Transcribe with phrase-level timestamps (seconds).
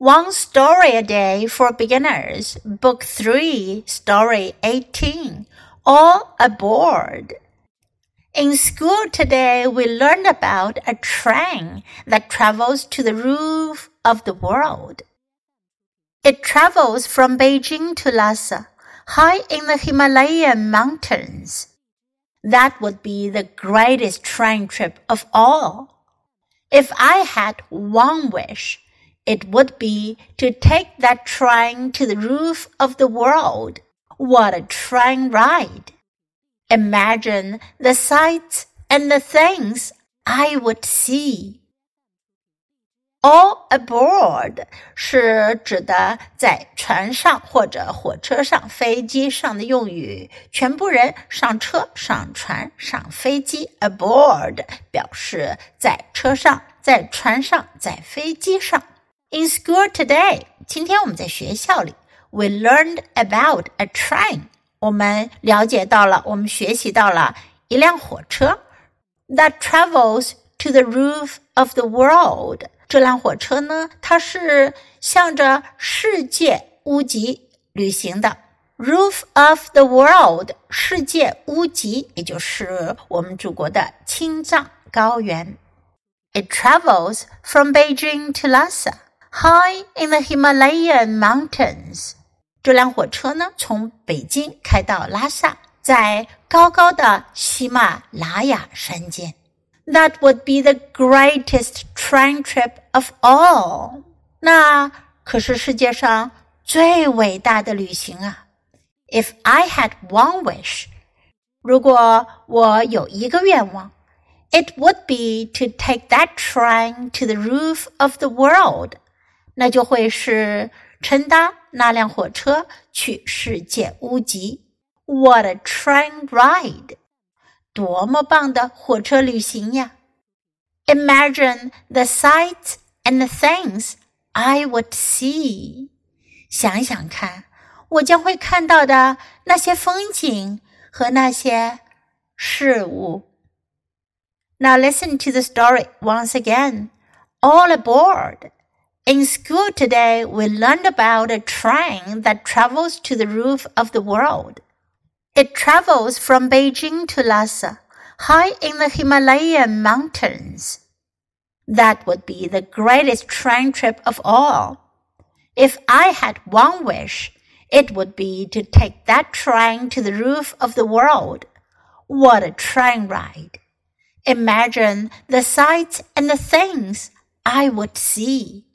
[0.00, 5.44] One Story a Day for Beginners, Book 3, Story 18.
[5.84, 7.34] All Aboard.
[8.32, 14.32] In school today, we learned about a train that travels to the roof of the
[14.32, 15.02] world.
[16.24, 18.68] It travels from Beijing to Lhasa,
[19.08, 21.76] high in the Himalayan mountains.
[22.42, 26.06] That would be the greatest train trip of all.
[26.72, 28.80] If I had one wish,
[29.25, 33.79] it would be to take that train to the roof of the world.
[34.17, 35.91] What a train ride!
[36.69, 39.91] Imagine the sights and the things
[40.25, 41.61] I would see.
[43.21, 50.29] All aboard 是指的在船上或者火车上、飞机上的用语。
[50.51, 53.71] 全部人上车、上船、上飞机。
[53.79, 58.83] Aboard 表示在车上、在船上、在飞机上。
[59.31, 61.93] in school today，今天我们在学校里，
[62.29, 64.43] we learned about a train。
[64.79, 67.35] 我们了解到了，我们学习到了
[67.67, 68.59] 一辆火车，
[69.29, 72.63] that travels to the roof of the world。
[72.87, 78.37] 这辆火车呢，它是向着世界屋脊旅行的。
[78.77, 85.57] Roof of the world，世界屋脊，也就是我们祖国的青藏高原。
[86.33, 88.91] It travels from Beijing to Lhasa。
[89.31, 92.13] High in the Himalayan mountains，
[92.63, 99.33] 这辆火车呢，从北京开到拉萨，在高高的喜马拉雅山间。
[99.87, 104.03] That would be the greatest train trip of all。
[104.39, 104.89] 那
[105.23, 106.31] 可是世界上
[106.63, 108.45] 最伟大的旅行啊！
[109.09, 110.85] If I had one wish，
[111.61, 113.91] 如果我有一个愿望，
[114.51, 118.93] it would be to take that train to the roof of the world。
[119.59, 120.69] 那就会是
[121.01, 124.65] 乘搭那辆火车去世界屋脊。
[125.05, 126.97] What a train ride！
[127.73, 129.91] 多么棒的火车旅行呀！
[130.85, 133.93] Imagine the sights and the things
[134.31, 135.89] I would see。
[136.49, 137.45] 想想看，
[137.89, 141.79] 我将会看到的那些风景和那些
[142.35, 143.29] 事物。
[144.57, 146.89] Now listen to the story once again.
[147.41, 148.51] All aboard!
[149.10, 154.00] In school today, we learned about a train that travels to the roof of the
[154.00, 154.60] world.
[155.34, 157.80] It travels from Beijing to Lhasa,
[158.20, 160.86] high in the Himalayan mountains.
[161.66, 164.80] That would be the greatest train trip of all.
[165.56, 167.32] If I had one wish,
[167.68, 171.46] it would be to take that train to the roof of the world.
[172.06, 173.58] What a train ride!
[174.24, 177.10] Imagine the sights and the things
[177.44, 178.66] I would see.